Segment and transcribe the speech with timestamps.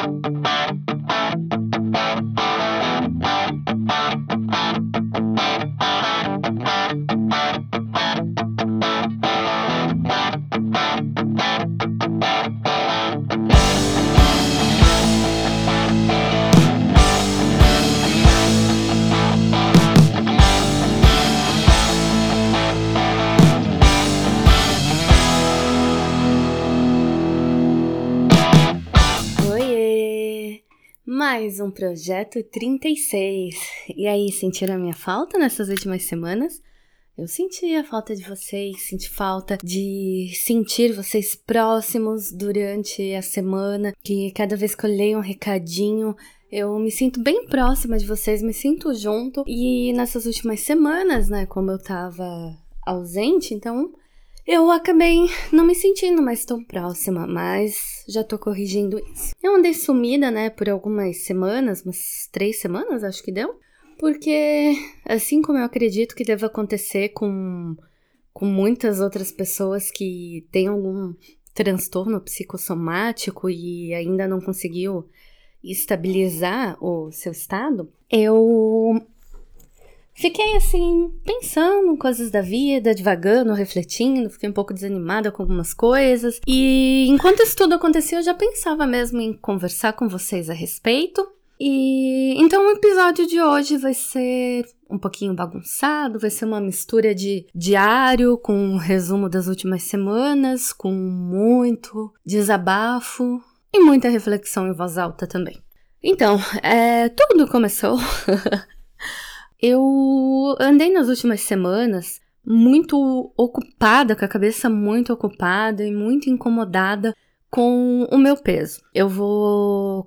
[0.00, 0.26] Thank
[1.96, 2.17] you.
[31.60, 33.54] Um projeto 36.
[33.96, 36.62] E aí, sentiram a minha falta nessas últimas semanas?
[37.18, 43.92] Eu senti a falta de vocês, senti falta de sentir vocês próximos durante a semana,
[44.04, 46.14] que cada vez que eu leio um recadinho,
[46.48, 49.42] eu me sinto bem próxima de vocês, me sinto junto.
[49.48, 52.56] E nessas últimas semanas, né, como eu tava
[52.86, 53.92] ausente, então
[54.48, 59.34] eu acabei não me sentindo mais tão próxima, mas já tô corrigindo isso.
[59.42, 63.60] Eu andei sumida, né, por algumas semanas, umas três semanas, acho que deu.
[63.98, 67.76] Porque, assim como eu acredito que deve acontecer com,
[68.32, 71.12] com muitas outras pessoas que têm algum
[71.52, 75.06] transtorno psicossomático e ainda não conseguiu
[75.62, 78.98] estabilizar o seu estado, eu
[80.18, 85.72] Fiquei assim, pensando em coisas da vida, divagando, refletindo, fiquei um pouco desanimada com algumas
[85.72, 86.40] coisas.
[86.44, 91.24] E enquanto isso tudo acontecia, eu já pensava mesmo em conversar com vocês a respeito.
[91.60, 97.14] E então o episódio de hoje vai ser um pouquinho bagunçado, vai ser uma mistura
[97.14, 103.40] de diário com um resumo das últimas semanas, com muito desabafo
[103.72, 105.62] e muita reflexão em voz alta também.
[106.02, 107.98] Então, é, tudo começou
[109.60, 117.14] Eu andei nas últimas semanas muito ocupada, com a cabeça muito ocupada e muito incomodada
[117.50, 118.80] com o meu peso.
[118.94, 120.06] Eu vou,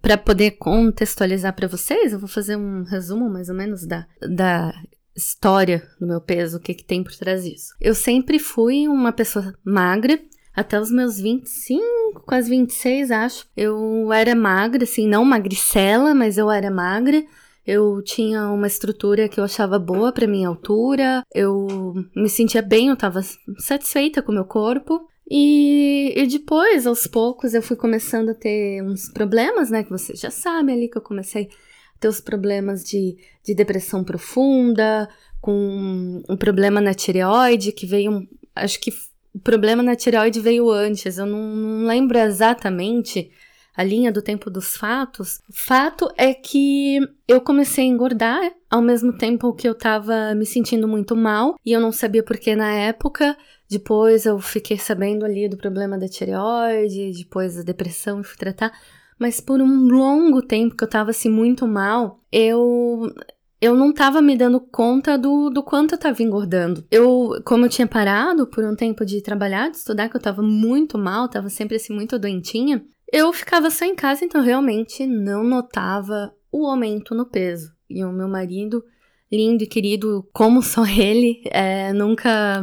[0.00, 4.74] para poder contextualizar para vocês, eu vou fazer um resumo mais ou menos da, da
[5.16, 7.74] história do meu peso, o que, que tem por trás disso.
[7.80, 10.18] Eu sempre fui uma pessoa magra,
[10.54, 13.46] até os meus 25, quase 26, acho.
[13.56, 17.22] Eu era magra, assim, não magricela, mas eu era magra.
[17.68, 22.88] Eu tinha uma estrutura que eu achava boa para minha altura, eu me sentia bem,
[22.88, 23.20] eu estava
[23.58, 25.06] satisfeita com o meu corpo.
[25.30, 29.84] E, e, depois, aos poucos, eu fui começando a ter uns problemas, né?
[29.84, 31.50] Que vocês já sabem ali que eu comecei
[31.94, 35.06] a ter os problemas de, de depressão profunda,
[35.38, 38.26] com um problema na tireoide, que veio.
[38.56, 38.90] Acho que
[39.34, 43.30] o problema na tireoide veio antes, eu não, não lembro exatamente
[43.78, 49.16] a linha do tempo dos fatos, fato é que eu comecei a engordar ao mesmo
[49.16, 52.72] tempo que eu tava me sentindo muito mal e eu não sabia por que na
[52.72, 53.36] época.
[53.70, 58.72] Depois eu fiquei sabendo ali do problema da tireoide, depois da depressão e fui tratar.
[59.16, 63.14] Mas por um longo tempo que eu tava assim muito mal, eu
[63.60, 66.84] eu não tava me dando conta do, do quanto eu tava engordando.
[66.90, 70.42] Eu, como eu tinha parado por um tempo de trabalhar, de estudar, que eu tava
[70.42, 75.42] muito mal, tava sempre assim muito doentinha, eu ficava só em casa, então realmente não
[75.44, 77.72] notava o aumento no peso.
[77.88, 78.84] E o meu marido,
[79.30, 82.62] lindo e querido como só ele, é, nunca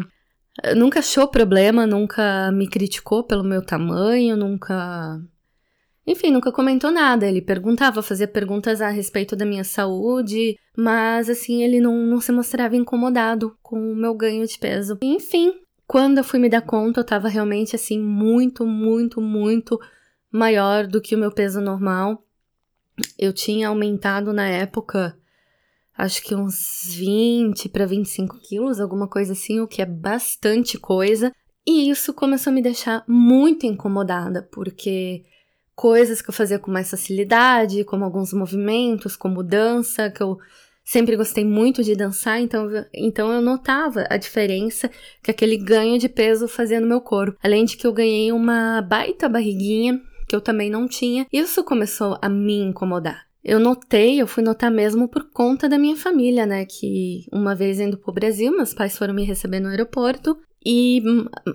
[0.76, 5.20] nunca achou problema, nunca me criticou pelo meu tamanho, nunca.
[6.08, 7.28] Enfim, nunca comentou nada.
[7.28, 12.32] Ele perguntava, fazia perguntas a respeito da minha saúde, mas assim, ele não, não se
[12.32, 14.98] mostrava incomodado com o meu ganho de peso.
[15.02, 15.54] Enfim,
[15.88, 19.80] quando eu fui me dar conta, eu tava realmente assim, muito, muito, muito
[20.35, 22.23] maior do que o meu peso normal.
[23.18, 25.18] Eu tinha aumentado na época,
[25.97, 31.31] acho que uns 20 para 25 quilos, alguma coisa assim, o que é bastante coisa.
[31.66, 35.23] E isso começou a me deixar muito incomodada, porque
[35.75, 40.38] coisas que eu fazia com mais facilidade, como alguns movimentos, como dança, que eu
[40.84, 44.90] sempre gostei muito de dançar, então, então eu notava a diferença
[45.23, 47.38] que aquele ganho de peso fazia no meu corpo.
[47.44, 51.25] Além de que eu ganhei uma baita barriguinha, que eu também não tinha.
[51.31, 53.26] Isso começou a me incomodar.
[53.44, 56.66] Eu notei, eu fui notar mesmo por conta da minha família, né?
[56.66, 60.35] Que uma vez indo pro Brasil, meus pais foram me receber no aeroporto
[60.66, 61.03] e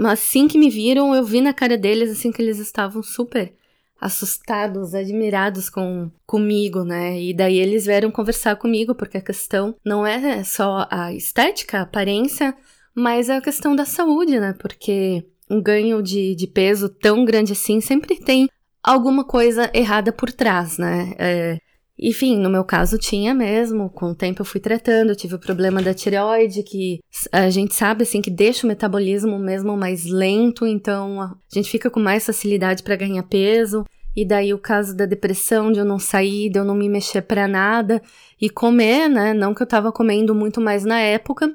[0.06, 3.53] assim que me viram, eu vi na cara deles assim que eles estavam super
[4.00, 7.21] assustados, admirados com comigo, né?
[7.21, 11.83] E daí eles vieram conversar comigo porque a questão não é só a estética, a
[11.83, 12.56] aparência,
[12.95, 14.55] mas a questão da saúde, né?
[14.59, 18.49] Porque um ganho de, de peso tão grande assim sempre tem
[18.82, 21.15] alguma coisa errada por trás, né?
[21.19, 21.59] É,
[22.03, 25.38] enfim, no meu caso tinha mesmo, com o tempo eu fui tratando, eu tive o
[25.38, 27.00] problema da tireoide, que
[27.31, 31.91] a gente sabe assim que deixa o metabolismo mesmo mais lento, então a gente fica
[31.91, 33.85] com mais facilidade para ganhar peso.
[34.17, 37.23] E daí o caso da depressão, de eu não sair, de eu não me mexer
[37.23, 38.03] para nada
[38.41, 39.33] e comer, né?
[39.33, 41.55] Não que eu tava comendo muito mais na época,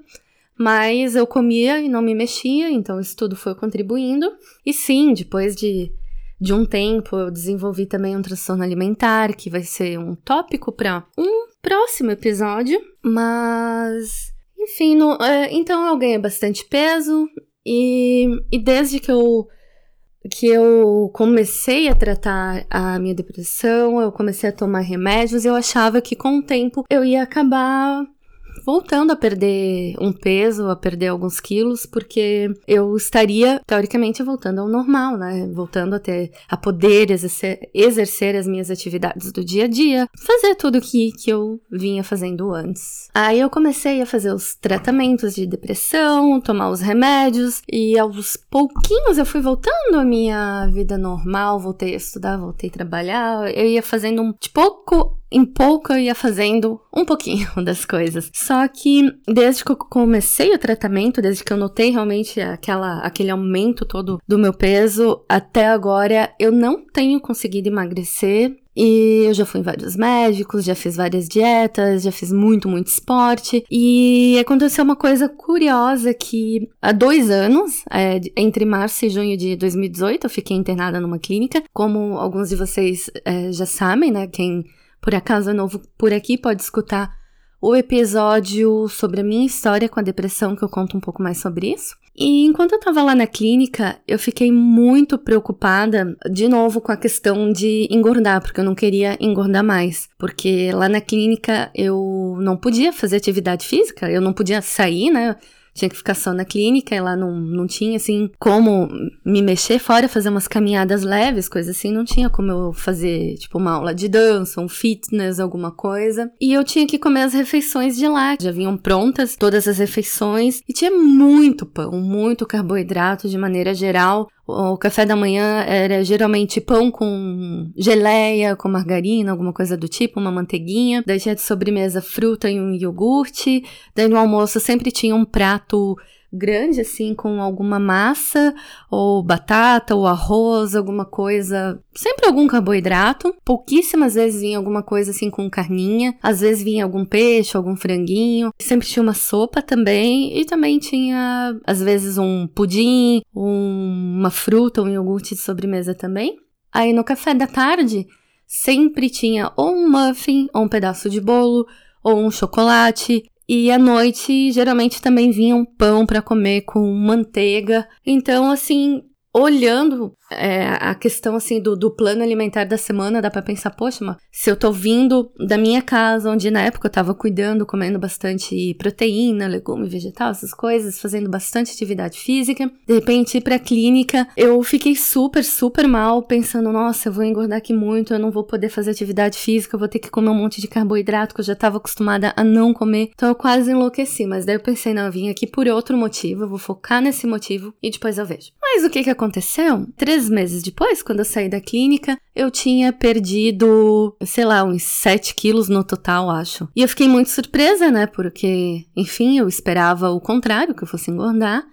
[0.58, 4.32] mas eu comia e não me mexia, então isso tudo foi contribuindo.
[4.66, 5.92] E sim, depois de,
[6.40, 11.06] de um tempo eu desenvolvi também um transtorno alimentar, que vai ser um tópico para
[11.18, 17.28] um próximo episódio, mas enfim, no, é, então eu ganhei bastante peso
[17.66, 19.48] e, e desde que eu
[20.32, 26.02] que eu comecei a tratar a minha depressão, eu comecei a tomar remédios, eu achava
[26.02, 28.04] que com o tempo eu ia acabar
[28.64, 34.68] voltando a perder um peso, a perder alguns quilos, porque eu estaria, teoricamente, voltando ao
[34.68, 35.50] normal, né?
[35.54, 40.56] Voltando a ter, a poder exercer, exercer as minhas atividades do dia a dia, fazer
[40.56, 43.10] tudo que, que eu vinha fazendo antes.
[43.14, 49.18] Aí eu comecei a fazer os tratamentos de depressão, tomar os remédios, e aos pouquinhos
[49.18, 53.82] eu fui voltando à minha vida normal, voltei a estudar, voltei a trabalhar, eu ia
[53.82, 58.30] fazendo um de pouco em pouco eu ia fazendo um pouquinho das coisas.
[58.34, 63.30] Só que desde que eu comecei o tratamento, desde que eu notei realmente aquela, aquele
[63.30, 68.56] aumento todo do meu peso, até agora eu não tenho conseguido emagrecer.
[68.78, 72.88] E eu já fui em vários médicos, já fiz várias dietas, já fiz muito, muito
[72.88, 73.64] esporte.
[73.72, 79.56] E aconteceu uma coisa curiosa que há dois anos, é, entre março e junho de
[79.56, 81.64] 2018, eu fiquei internada numa clínica.
[81.74, 84.28] Como alguns de vocês é, já sabem, né?
[84.28, 84.66] Quem
[85.06, 87.16] por acaso é novo por aqui, pode escutar
[87.62, 91.38] o episódio sobre a minha história com a depressão, que eu conto um pouco mais
[91.38, 91.96] sobre isso.
[92.16, 96.98] E enquanto eu tava lá na clínica, eu fiquei muito preocupada, de novo, com a
[96.98, 100.10] questão de engordar, porque eu não queria engordar mais.
[100.18, 105.36] Porque lá na clínica eu não podia fazer atividade física, eu não podia sair, né?
[105.76, 108.88] Tinha que ficar só na clínica e lá não, não tinha, assim, como
[109.26, 113.58] me mexer fora, fazer umas caminhadas leves, coisas assim, não tinha como eu fazer, tipo,
[113.58, 116.32] uma aula de dança, um fitness, alguma coisa.
[116.40, 120.62] E eu tinha que comer as refeições de lá, já vinham prontas todas as refeições
[120.68, 124.30] e tinha muito pão, muito carboidrato de maneira geral.
[124.48, 130.20] O café da manhã era geralmente pão com geleia, com margarina, alguma coisa do tipo,
[130.20, 131.04] uma manteiguinha.
[131.06, 133.64] Daí tinha de sobremesa fruta e um iogurte.
[133.96, 135.98] Daí no almoço sempre tinha um prato
[136.36, 138.54] grande, assim, com alguma massa,
[138.90, 141.80] ou batata, ou arroz, alguma coisa.
[141.94, 143.34] Sempre algum carboidrato.
[143.44, 146.16] Pouquíssimas vezes vinha alguma coisa assim com carninha.
[146.22, 148.52] Às vezes vinha algum peixe, algum franguinho.
[148.60, 150.38] Sempre tinha uma sopa também.
[150.38, 156.38] E também tinha, às vezes, um pudim, um, uma fruta, um iogurte de sobremesa também.
[156.74, 158.06] Aí no café da tarde,
[158.46, 161.66] sempre tinha ou um muffin, ou um pedaço de bolo,
[162.04, 167.88] ou um chocolate, e à noite, geralmente também vinha um pão para comer com manteiga.
[168.06, 169.04] Então, assim,
[169.34, 174.04] olhando é, a questão assim do, do, plano alimentar da semana, dá para pensar, poxa,
[174.04, 178.00] mas se eu tô vindo da minha casa, onde na época eu tava cuidando, comendo
[178.00, 184.28] bastante proteína, legume, vegetal, essas coisas, fazendo bastante atividade física, de repente ir pra clínica,
[184.36, 188.44] eu fiquei super, super mal, pensando, nossa, eu vou engordar aqui muito, eu não vou
[188.44, 191.46] poder fazer atividade física, eu vou ter que comer um monte de carboidrato que eu
[191.46, 193.12] já tava acostumada a não comer.
[193.14, 196.44] Então eu quase enlouqueci, mas daí eu pensei, não, eu vim aqui por outro motivo,
[196.44, 198.52] eu vou focar nesse motivo e depois eu vejo.
[198.62, 199.88] Mas o que que aconteceu?
[199.96, 205.34] Três meses depois, quando eu saí da clínica, eu tinha perdido, sei lá, uns 7
[205.36, 206.68] quilos no total, acho.
[206.76, 208.08] E eu fiquei muito surpresa, né?
[208.08, 211.66] Porque, enfim, eu esperava o contrário, que eu fosse engordar.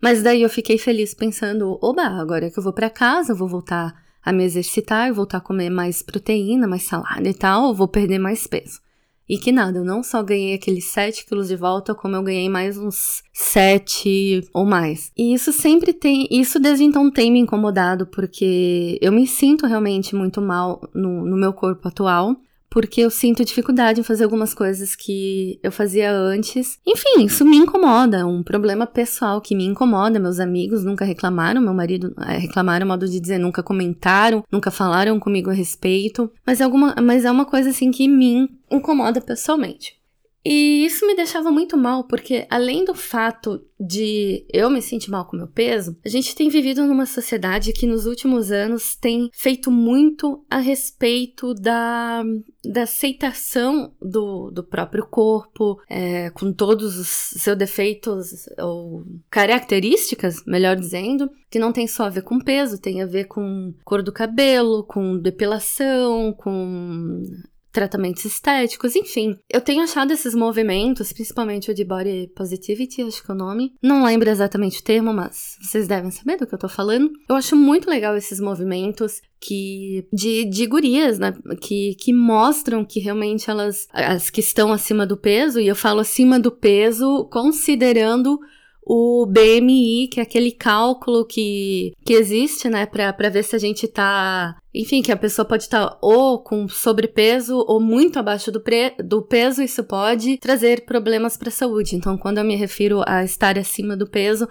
[0.00, 3.48] Mas daí eu fiquei feliz pensando, oba, agora que eu vou para casa, eu vou
[3.48, 7.74] voltar a me exercitar, eu voltar a comer mais proteína, mais salada e tal, eu
[7.74, 8.80] vou perder mais peso.
[9.30, 12.48] E que nada, eu não só ganhei aqueles 7 quilos de volta, como eu ganhei
[12.48, 15.12] mais uns 7 ou mais.
[15.16, 20.16] E isso sempre tem, isso desde então tem me incomodado, porque eu me sinto realmente
[20.16, 22.34] muito mal no, no meu corpo atual
[22.70, 26.78] porque eu sinto dificuldade em fazer algumas coisas que eu fazia antes.
[26.86, 30.20] Enfim, isso me incomoda, é um problema pessoal que me incomoda.
[30.20, 35.18] Meus amigos nunca reclamaram, meu marido é, reclamaram, modo de dizer, nunca comentaram, nunca falaram
[35.18, 36.30] comigo a respeito.
[36.46, 39.99] Mas é, alguma, mas é uma coisa assim que me incomoda pessoalmente.
[40.44, 45.26] E isso me deixava muito mal, porque além do fato de eu me sentir mal
[45.26, 49.70] com meu peso, a gente tem vivido numa sociedade que nos últimos anos tem feito
[49.70, 52.22] muito a respeito da,
[52.64, 60.76] da aceitação do, do próprio corpo, é, com todos os seus defeitos ou características, melhor
[60.76, 64.12] dizendo, que não tem só a ver com peso, tem a ver com cor do
[64.12, 67.22] cabelo, com depilação, com
[67.72, 69.36] tratamentos estéticos, enfim.
[69.48, 73.72] Eu tenho achado esses movimentos, principalmente o de body positivity, acho que é o nome.
[73.82, 77.10] Não lembro exatamente o termo, mas vocês devem saber do que eu tô falando.
[77.28, 83.00] Eu acho muito legal esses movimentos que de, de gurias, né, que, que mostram que
[83.00, 88.38] realmente elas as que estão acima do peso, e eu falo acima do peso considerando
[88.92, 93.86] o BMI, que é aquele cálculo que, que existe, né, para ver se a gente
[93.86, 94.56] tá.
[94.74, 98.92] Enfim, que a pessoa pode estar tá ou com sobrepeso ou muito abaixo do, pre,
[98.98, 101.94] do peso, isso pode trazer problemas para a saúde.
[101.94, 104.48] Então, quando eu me refiro a estar acima do peso,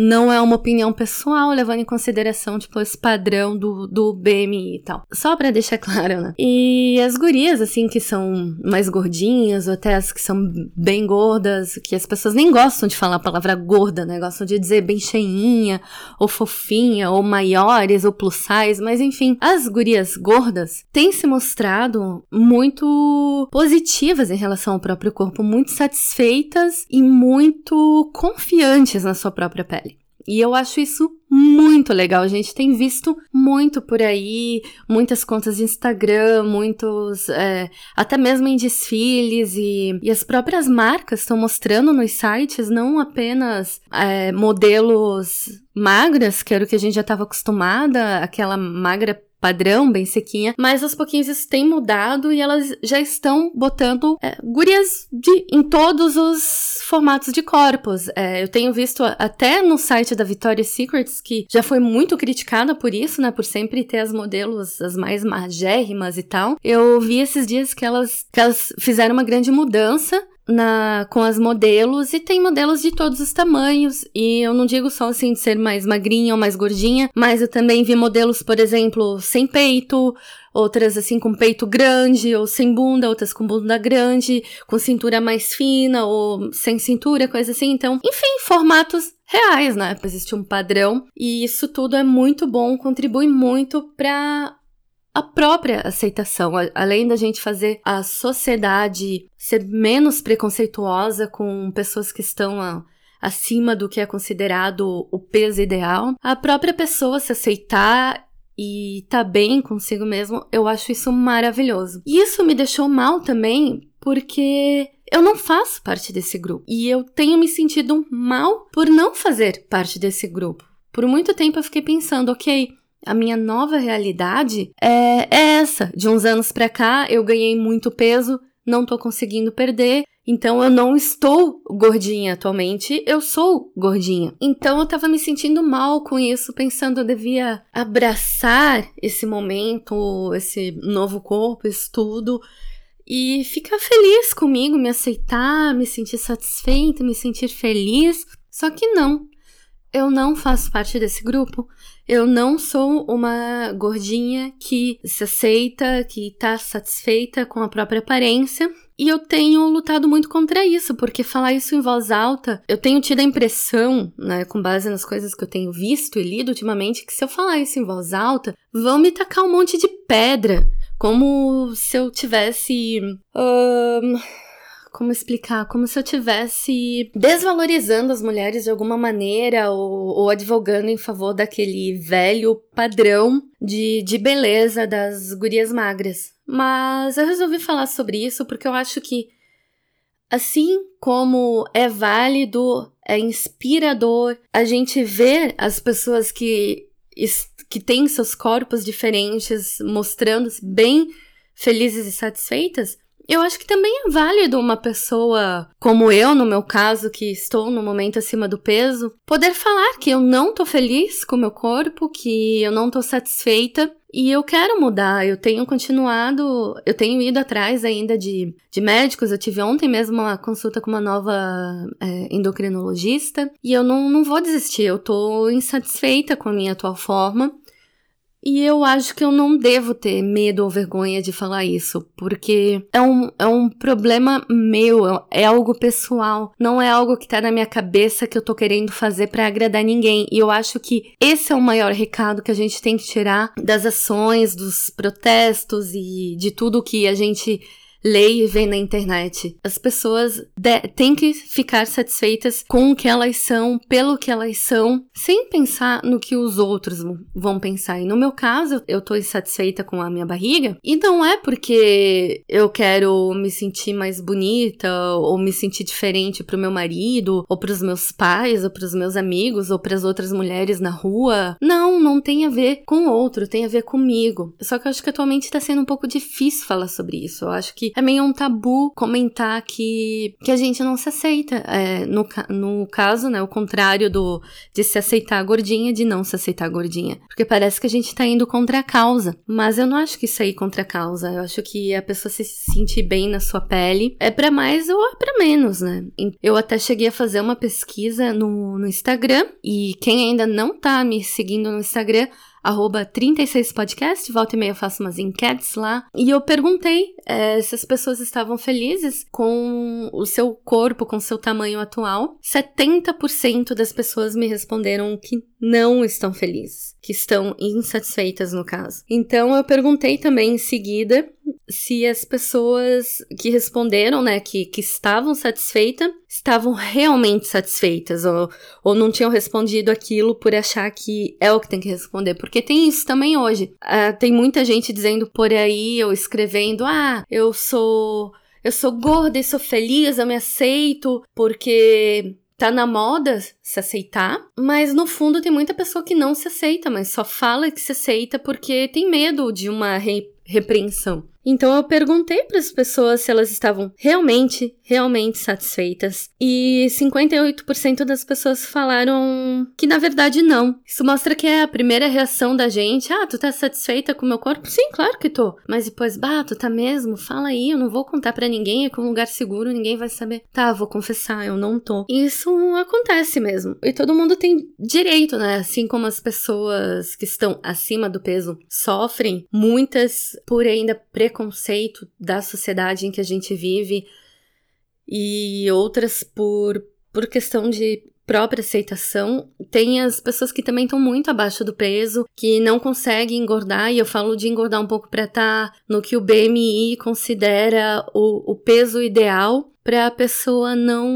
[0.00, 4.82] não é uma opinião pessoal, levando em consideração, tipo, esse padrão do, do BMI e
[4.82, 5.06] tal.
[5.12, 6.34] Só para deixar claro, né?
[6.38, 11.78] E as gurias, assim, que são mais gordinhas, ou até as que são bem gordas,
[11.84, 14.18] que as pessoas nem gostam de falar a palavra gorda, né?
[14.18, 15.80] Gostam de dizer bem cheinha,
[16.18, 22.24] ou fofinha, ou maiores, ou plus size, mas enfim, as gurias gordas têm se mostrado
[22.32, 29.64] muito positivas em relação ao próprio corpo, muito satisfeitas e muito confiantes na sua própria
[29.64, 29.89] pele.
[30.26, 32.22] E eu acho isso muito legal.
[32.22, 38.48] A gente tem visto muito por aí, muitas contas de Instagram, muitos, é, até mesmo
[38.48, 45.48] em desfiles, e, e as próprias marcas estão mostrando nos sites não apenas é, modelos
[45.74, 50.54] magras, que era o que a gente já estava acostumada, aquela magra padrão, bem sequinha,
[50.58, 55.62] mas aos pouquinhos isso tem mudado e elas já estão botando é, gurias de, em
[55.62, 56.59] todos os
[56.90, 58.08] formatos de corpos.
[58.16, 62.74] É, eu tenho visto até no site da Victoria's Secrets, que já foi muito criticada
[62.74, 66.56] por isso, né, por sempre ter as modelos as mais magérrimas e tal.
[66.64, 71.38] Eu vi esses dias que elas, que elas fizeram uma grande mudança na, com as
[71.38, 74.04] modelos e tem modelos de todos os tamanhos.
[74.14, 77.48] E eu não digo só assim de ser mais magrinha ou mais gordinha, mas eu
[77.48, 80.14] também vi modelos, por exemplo, sem peito,
[80.52, 85.54] outras assim com peito grande ou sem bunda, outras com bunda grande, com cintura mais
[85.54, 87.70] fina ou sem cintura, coisa assim.
[87.70, 89.96] Então, enfim, formatos reais, né?
[90.02, 94.56] Existe um padrão e isso tudo é muito bom, contribui muito para
[95.12, 102.20] a própria aceitação, além da gente fazer a sociedade ser menos preconceituosa com pessoas que
[102.20, 102.84] estão a,
[103.20, 108.24] acima do que é considerado o peso ideal, a própria pessoa se aceitar
[108.56, 112.02] e tá bem consigo mesmo, eu acho isso maravilhoso.
[112.06, 117.02] E isso me deixou mal também, porque eu não faço parte desse grupo e eu
[117.02, 120.64] tenho me sentido mal por não fazer parte desse grupo.
[120.92, 122.68] Por muito tempo eu fiquei pensando, ok,
[123.06, 125.90] a minha nova realidade é, é essa.
[125.94, 130.04] De uns anos pra cá, eu ganhei muito peso, não tô conseguindo perder.
[130.26, 134.34] Então eu não estou gordinha atualmente, eu sou gordinha.
[134.40, 140.72] Então eu tava me sentindo mal com isso, pensando eu devia abraçar esse momento, esse
[140.82, 142.40] novo corpo, isso tudo
[143.12, 148.24] e ficar feliz comigo, me aceitar, me sentir satisfeita, me sentir feliz.
[148.48, 149.26] Só que não.
[149.92, 151.68] Eu não faço parte desse grupo.
[152.06, 158.72] Eu não sou uma gordinha que se aceita, que tá satisfeita com a própria aparência.
[158.98, 163.00] E eu tenho lutado muito contra isso, porque falar isso em voz alta, eu tenho
[163.00, 167.06] tido a impressão, né, com base nas coisas que eu tenho visto e lido ultimamente,
[167.06, 170.68] que se eu falar isso em voz alta, vão me tacar um monte de pedra.
[170.98, 173.00] Como se eu tivesse.
[173.34, 174.20] Uh
[174.92, 175.66] como explicar?
[175.66, 181.32] Como se eu tivesse desvalorizando as mulheres de alguma maneira ou, ou advogando em favor
[181.32, 186.32] daquele velho padrão de, de beleza das gurias magras.
[186.46, 189.28] Mas eu resolvi falar sobre isso porque eu acho que,
[190.28, 196.88] assim como é válido, é inspirador a gente ver as pessoas que,
[197.68, 201.08] que têm seus corpos diferentes mostrando-se bem
[201.54, 202.96] felizes e satisfeitas,
[203.30, 207.70] eu acho que também é válido uma pessoa como eu, no meu caso, que estou
[207.70, 211.52] no momento acima do peso, poder falar que eu não tô feliz com o meu
[211.52, 215.26] corpo, que eu não tô satisfeita e eu quero mudar.
[215.26, 219.30] Eu tenho continuado, eu tenho ido atrás ainda de, de médicos.
[219.30, 221.32] Eu tive ontem mesmo uma consulta com uma nova
[222.00, 224.82] é, endocrinologista e eu não, não vou desistir.
[224.82, 227.52] Eu tô insatisfeita com a minha atual forma.
[228.42, 232.82] E eu acho que eu não devo ter medo ou vergonha de falar isso, porque
[232.92, 237.52] é um, é um problema meu, é algo pessoal, não é algo que tá na
[237.52, 240.26] minha cabeça que eu tô querendo fazer para agradar ninguém.
[240.32, 243.52] E eu acho que esse é o maior recado que a gente tem que tirar
[243.62, 247.60] das ações, dos protestos e de tudo que a gente
[248.04, 249.56] lê e vê na internet.
[249.62, 250.42] As pessoas
[250.94, 256.02] têm que ficar satisfeitas com o que elas são, pelo que elas são, sem pensar
[256.02, 256.98] no que os outros
[257.34, 258.00] vão pensar.
[258.00, 262.42] E no meu caso, eu tô insatisfeita com a minha barriga, e não é porque
[262.48, 267.82] eu quero me sentir mais bonita ou me sentir diferente pro meu marido, ou pros
[267.82, 271.56] meus pais, ou pros meus amigos, ou pras outras mulheres na rua.
[271.60, 274.54] Não, não tem a ver com o outro, tem a ver comigo.
[274.60, 277.44] Só que eu acho que atualmente tá sendo um pouco difícil falar sobre isso.
[277.44, 281.56] Eu acho que é meio um tabu comentar que, que a gente não se aceita.
[281.66, 284.42] É, no, no caso, né, o contrário do
[284.74, 287.18] de se aceitar gordinha, de não se aceitar gordinha.
[287.28, 289.36] Porque parece que a gente tá indo contra a causa.
[289.46, 291.30] Mas eu não acho que isso aí é contra a causa.
[291.30, 295.00] Eu acho que a pessoa se sentir bem na sua pele é para mais ou
[295.08, 296.04] é pra menos, né?
[296.42, 301.02] Eu até cheguei a fazer uma pesquisa no, no Instagram e quem ainda não tá
[301.04, 302.28] me seguindo no Instagram,
[302.62, 306.06] arroba 36podcast, volta e meia eu faço umas enquetes lá.
[306.14, 311.20] E eu perguntei é, se as pessoas estavam felizes com o seu corpo, com o
[311.20, 312.38] seu tamanho atual.
[312.42, 319.02] 70% das pessoas me responderam que não estão felizes, que estão insatisfeitas no caso.
[319.08, 321.28] Então eu perguntei também em seguida
[321.68, 328.48] se as pessoas que responderam, né, que, que estavam satisfeitas, estavam realmente satisfeitas ou,
[328.84, 332.34] ou não tinham respondido aquilo por achar que é o que tem que responder.
[332.34, 333.74] Porque tem isso também hoje.
[333.82, 338.32] Uh, tem muita gente dizendo por aí ou escrevendo: ah, eu sou.
[338.62, 344.38] Eu sou gorda e sou feliz, eu me aceito porque tá na moda se aceitar,
[344.54, 347.92] mas no fundo tem muita pessoa que não se aceita, mas só fala que se
[347.92, 351.29] aceita porque tem medo de uma re repreensão.
[351.44, 358.24] Então eu perguntei para as pessoas se elas estavam realmente, realmente satisfeitas e 58% das
[358.24, 360.78] pessoas falaram que na verdade não.
[360.84, 363.12] Isso mostra que é a primeira reação da gente.
[363.12, 364.68] Ah, tu tá satisfeita com o meu corpo?
[364.68, 365.56] Sim, claro que tô.
[365.68, 367.16] Mas depois, bah, tu tá mesmo?
[367.16, 370.08] Fala aí, eu não vou contar para ninguém, é com um lugar seguro, ninguém vai
[370.08, 370.42] saber.
[370.52, 372.04] Tá, vou confessar, eu não tô.
[372.08, 373.76] Isso acontece mesmo.
[373.82, 375.56] E todo mundo tem direito, né?
[375.56, 382.06] Assim como as pessoas que estão acima do peso sofrem, muitas por ainda pre preconceito
[382.18, 384.06] da sociedade em que a gente vive
[385.08, 386.82] e outras por,
[387.12, 389.48] por questão de própria aceitação.
[389.70, 393.98] Tem as pessoas que também estão muito abaixo do peso, que não conseguem engordar, e
[393.98, 398.52] eu falo de engordar um pouco para estar tá no que o BMI considera o,
[398.52, 401.08] o peso ideal para a pessoa não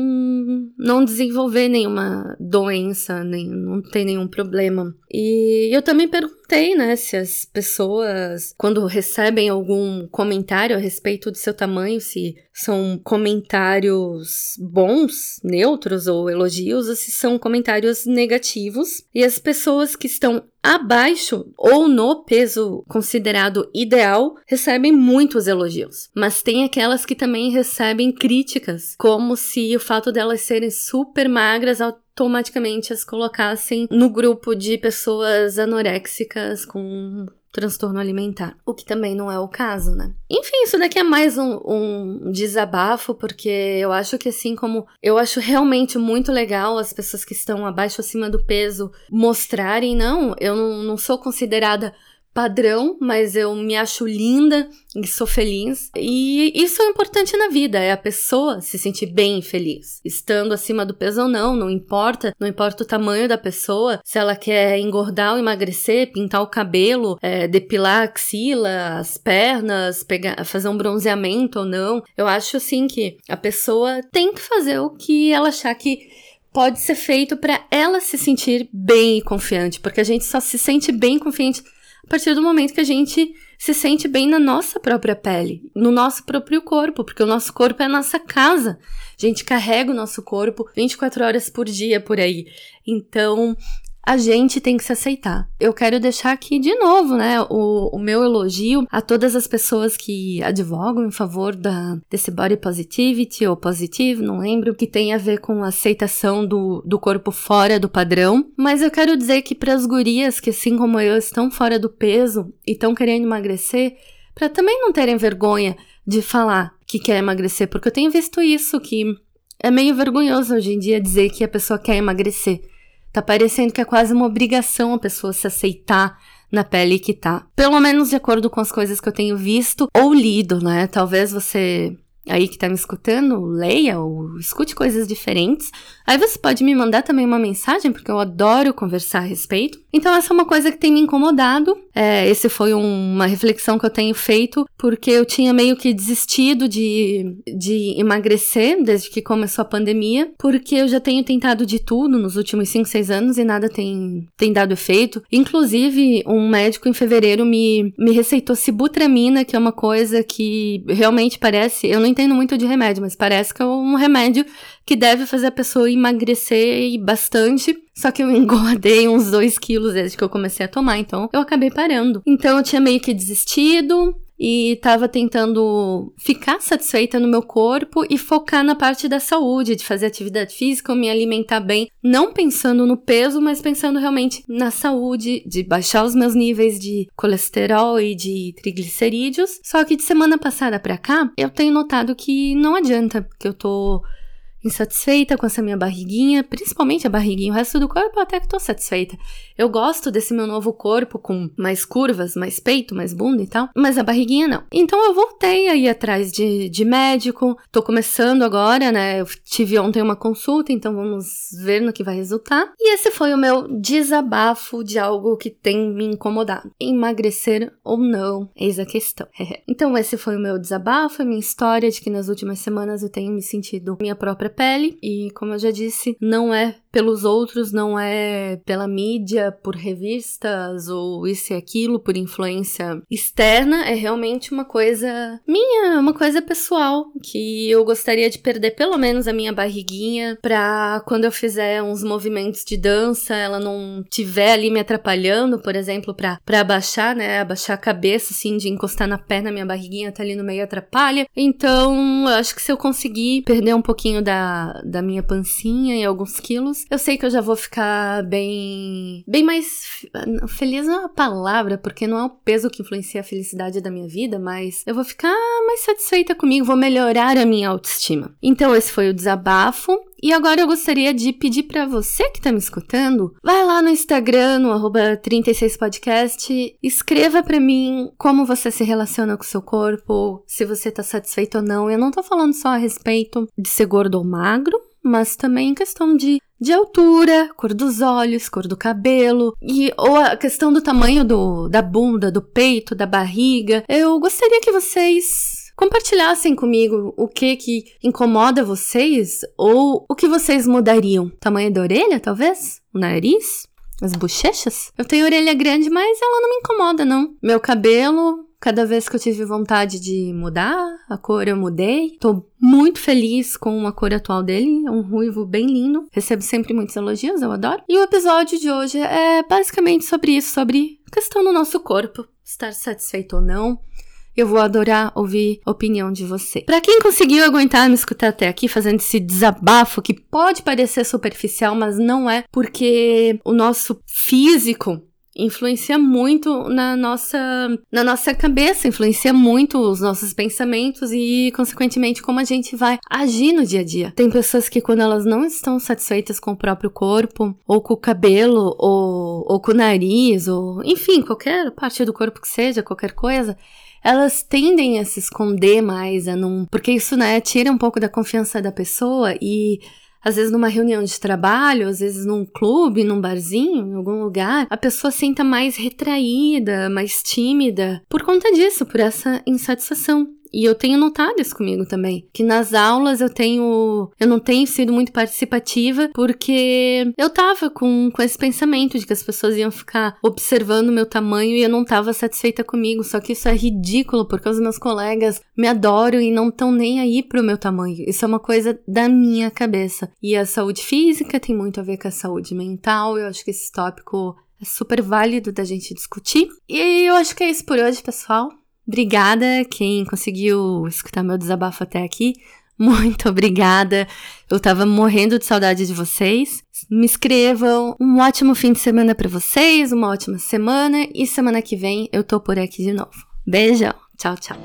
[0.79, 4.95] não desenvolver nenhuma doença, nem não ter nenhum problema.
[5.13, 11.37] E eu também perguntei, né, se as pessoas quando recebem algum comentário a respeito do
[11.37, 19.05] seu tamanho, se são comentários bons, neutros ou elogios, ou se são comentários negativos.
[19.15, 26.43] E as pessoas que estão abaixo ou no peso considerado ideal recebem muitos elogios, mas
[26.43, 32.95] tem aquelas que também recebem críticas, como se o fato delas serem super magras automaticamente
[32.95, 39.39] as colocassem no grupo de pessoas anoréxicas com transtorno alimentar, o que também não é
[39.39, 40.13] o caso, né?
[40.29, 45.17] Enfim, isso daqui é mais um, um, desabafo, porque eu acho que assim como eu
[45.17, 50.57] acho realmente muito legal as pessoas que estão abaixo acima do peso mostrarem, não, eu
[50.57, 51.95] não, não sou considerada
[52.35, 55.91] padrão, mas eu me acho linda e sou feliz.
[55.97, 60.01] E isso é importante na vida, é a pessoa se sentir bem e feliz.
[60.05, 64.19] Estando acima do peso ou não, não importa, não importa o tamanho da pessoa, se
[64.19, 70.45] ela quer engordar ou emagrecer, pintar o cabelo, é, depilar a axila, as pernas, pegar,
[70.45, 72.03] fazer um bronzeamento ou não.
[72.17, 76.09] Eu acho assim que a pessoa tem que fazer o que ela achar que
[76.53, 80.57] pode ser feito para ela se sentir bem e confiante, porque a gente só se
[80.57, 81.63] sente bem confiante
[82.07, 85.91] a partir do momento que a gente se sente bem na nossa própria pele, no
[85.91, 88.79] nosso próprio corpo, porque o nosso corpo é a nossa casa.
[89.19, 92.47] A gente carrega o nosso corpo 24 horas por dia por aí.
[92.87, 93.57] Então,
[94.07, 95.49] a gente tem que se aceitar.
[95.59, 99.97] Eu quero deixar aqui de novo, né, o, o meu elogio a todas as pessoas
[99.97, 105.19] que advogam em favor da, desse body positivity ou positive, não lembro, que tem a
[105.19, 108.47] ver com a aceitação do, do corpo fora do padrão.
[108.57, 111.89] Mas eu quero dizer que para as gurias que, assim como eu, estão fora do
[111.89, 113.97] peso e estão querendo emagrecer,
[114.35, 118.79] para também não terem vergonha de falar que quer emagrecer, porque eu tenho visto isso
[118.81, 119.17] que
[119.59, 122.61] é meio vergonhoso hoje em dia dizer que a pessoa quer emagrecer.
[123.15, 126.19] Tá parecendo que é quase uma obrigação a pessoa se aceitar
[126.51, 127.47] na pele que tá.
[127.55, 130.89] Pelo menos de acordo com as coisas que eu tenho visto ou lido, né?
[130.89, 131.97] Talvez você
[132.29, 135.71] aí que tá me escutando, leia ou escute coisas diferentes.
[136.07, 139.79] Aí você pode me mandar também uma mensagem, porque eu adoro conversar a respeito.
[139.93, 141.77] Então, essa é uma coisa que tem me incomodado.
[141.95, 145.95] É, esse foi um, uma reflexão que eu tenho feito, porque eu tinha meio que
[145.95, 151.79] desistido de, de emagrecer desde que começou a pandemia, porque eu já tenho tentado de
[151.79, 155.23] tudo nos últimos 5, 6 anos e nada tem, tem dado efeito.
[155.31, 161.39] Inclusive, um médico em fevereiro me, me receitou sibutramina, que é uma coisa que realmente
[161.39, 161.87] parece.
[161.87, 164.47] Eu não entendo muito de remédio, mas parece que é um remédio
[164.87, 167.77] que deve fazer a pessoa emagrecer bastante.
[167.95, 171.41] Só que eu engordei uns 2 quilos desde que eu comecei a tomar, então eu
[171.41, 172.23] acabei parando.
[172.25, 178.19] Então eu tinha meio que desistido, e tava tentando ficar satisfeita no meu corpo e
[178.19, 182.97] focar na parte da saúde, de fazer atividade física, me alimentar bem, não pensando no
[182.97, 188.55] peso, mas pensando realmente na saúde, de baixar os meus níveis de colesterol e de
[188.61, 189.61] triglicerídeos.
[189.63, 193.55] Só que de semana passada para cá, eu tenho notado que não adianta, porque eu
[193.55, 194.03] tô
[194.65, 198.59] insatisfeita com essa minha barriguinha, principalmente a barriguinha, o resto do corpo até que tô
[198.59, 199.17] satisfeita.
[199.57, 203.69] Eu gosto desse meu novo corpo com mais curvas, mais peito, mais bunda e tal,
[203.75, 204.65] mas a barriguinha não.
[204.73, 209.21] Então eu voltei aí atrás de, de médico, tô começando agora, né?
[209.21, 212.73] Eu tive ontem uma consulta, então vamos ver no que vai resultar.
[212.79, 216.71] E esse foi o meu desabafo de algo que tem me incomodado.
[216.81, 219.27] Emagrecer ou não, eis a questão.
[219.69, 223.09] então esse foi o meu desabafo, a minha história de que nas últimas semanas eu
[223.09, 227.73] tenho me sentido minha própria pele e, como eu já disse, não é pelos outros,
[227.73, 234.53] não é pela mídia, por revistas ou isso e aquilo, por influência externa, é realmente
[234.53, 239.53] uma coisa minha, uma coisa pessoal, que eu gostaria de perder pelo menos a minha
[239.53, 245.59] barriguinha pra quando eu fizer uns movimentos de dança, ela não tiver ali me atrapalhando,
[245.59, 249.67] por exemplo, pra, pra abaixar, né, abaixar a cabeça, assim, de encostar na perna, minha
[249.67, 251.27] barriguinha tá ali no meio atrapalha.
[251.35, 256.05] Então, eu acho que se eu conseguir perder um pouquinho da, da minha pancinha e
[256.05, 259.25] alguns quilos, eu sei que eu já vou ficar bem.
[259.27, 260.07] bem mais.
[260.49, 264.09] Feliz é a palavra, porque não é o peso que influencia a felicidade da minha
[264.09, 265.35] vida, mas eu vou ficar
[265.67, 268.35] mais satisfeita comigo, vou melhorar a minha autoestima.
[268.43, 269.99] Então, esse foi o desabafo.
[270.23, 273.91] E agora eu gostaria de pedir para você que tá me escutando, vai lá no
[273.91, 280.65] Instagram, no 36podcast, escreva para mim como você se relaciona com o seu corpo, se
[280.65, 281.91] você tá satisfeito ou não.
[281.91, 285.75] Eu não tô falando só a respeito de ser gordo ou magro, mas também em
[285.75, 290.81] questão de, de altura, cor dos olhos, cor do cabelo, e ou a questão do
[290.81, 293.85] tamanho do, da bunda, do peito, da barriga.
[293.89, 300.67] Eu gostaria que vocês compartilhassem comigo o que que incomoda vocês ou o que vocês
[300.67, 301.31] mudariam.
[301.41, 302.81] Tamanho da orelha, talvez?
[302.95, 303.67] O nariz?
[304.03, 304.93] As bochechas?
[304.99, 307.35] Eu tenho orelha grande, mas ela não me incomoda, não.
[307.43, 312.17] Meu cabelo, Cada vez que eu tive vontade de mudar a cor, eu mudei.
[312.21, 316.07] Tô muito feliz com a cor atual dele, é um ruivo bem lindo.
[316.11, 317.83] Recebo sempre muitos elogios, eu adoro.
[317.89, 322.73] E o episódio de hoje é basicamente sobre isso, sobre questão do nosso corpo, estar
[322.73, 323.79] satisfeito ou não.
[324.37, 326.63] Eu vou adorar ouvir a opinião de você.
[326.63, 331.77] Para quem conseguiu aguentar me escutar até aqui fazendo esse desabafo que pode parecer superficial,
[331.77, 335.01] mas não é, porque o nosso físico
[335.37, 337.39] influencia muito na nossa,
[337.91, 343.53] na nossa cabeça, influencia muito os nossos pensamentos e, consequentemente, como a gente vai agir
[343.53, 344.13] no dia a dia.
[344.15, 347.99] Tem pessoas que, quando elas não estão satisfeitas com o próprio corpo, ou com o
[347.99, 353.13] cabelo, ou, ou com o nariz, ou enfim, qualquer parte do corpo que seja, qualquer
[353.13, 353.57] coisa,
[354.03, 356.67] elas tendem a se esconder mais, a não.
[356.71, 359.81] Porque isso, né, tira um pouco da confiança da pessoa e
[360.25, 364.67] às vezes numa reunião de trabalho, às vezes num clube, num barzinho, em algum lugar,
[364.71, 370.27] a pessoa senta mais retraída, mais tímida por conta disso, por essa insatisfação.
[370.55, 372.29] E eu tenho notado isso comigo também.
[372.33, 374.09] Que nas aulas eu tenho.
[374.21, 379.13] Eu não tenho sido muito participativa porque eu tava com, com esse pensamento de que
[379.13, 383.03] as pessoas iam ficar observando o meu tamanho e eu não tava satisfeita comigo.
[383.03, 387.01] Só que isso é ridículo porque os meus colegas me adoram e não estão nem
[387.01, 388.05] aí pro meu tamanho.
[388.09, 390.09] Isso é uma coisa da minha cabeça.
[390.23, 393.19] E a saúde física tem muito a ver com a saúde mental.
[393.19, 396.49] Eu acho que esse tópico é super válido da gente discutir.
[396.69, 398.51] E eu acho que é isso por hoje, pessoal.
[398.87, 402.35] Obrigada quem conseguiu escutar meu desabafo até aqui.
[402.79, 404.07] Muito obrigada.
[404.51, 406.63] Eu tava morrendo de saudade de vocês.
[406.91, 407.97] Me inscrevam.
[408.01, 412.25] Um ótimo fim de semana para vocês, uma ótima semana e semana que vem eu
[412.25, 413.13] tô por aqui de novo.
[413.47, 413.95] Beijão.
[414.19, 414.57] Tchau, tchau.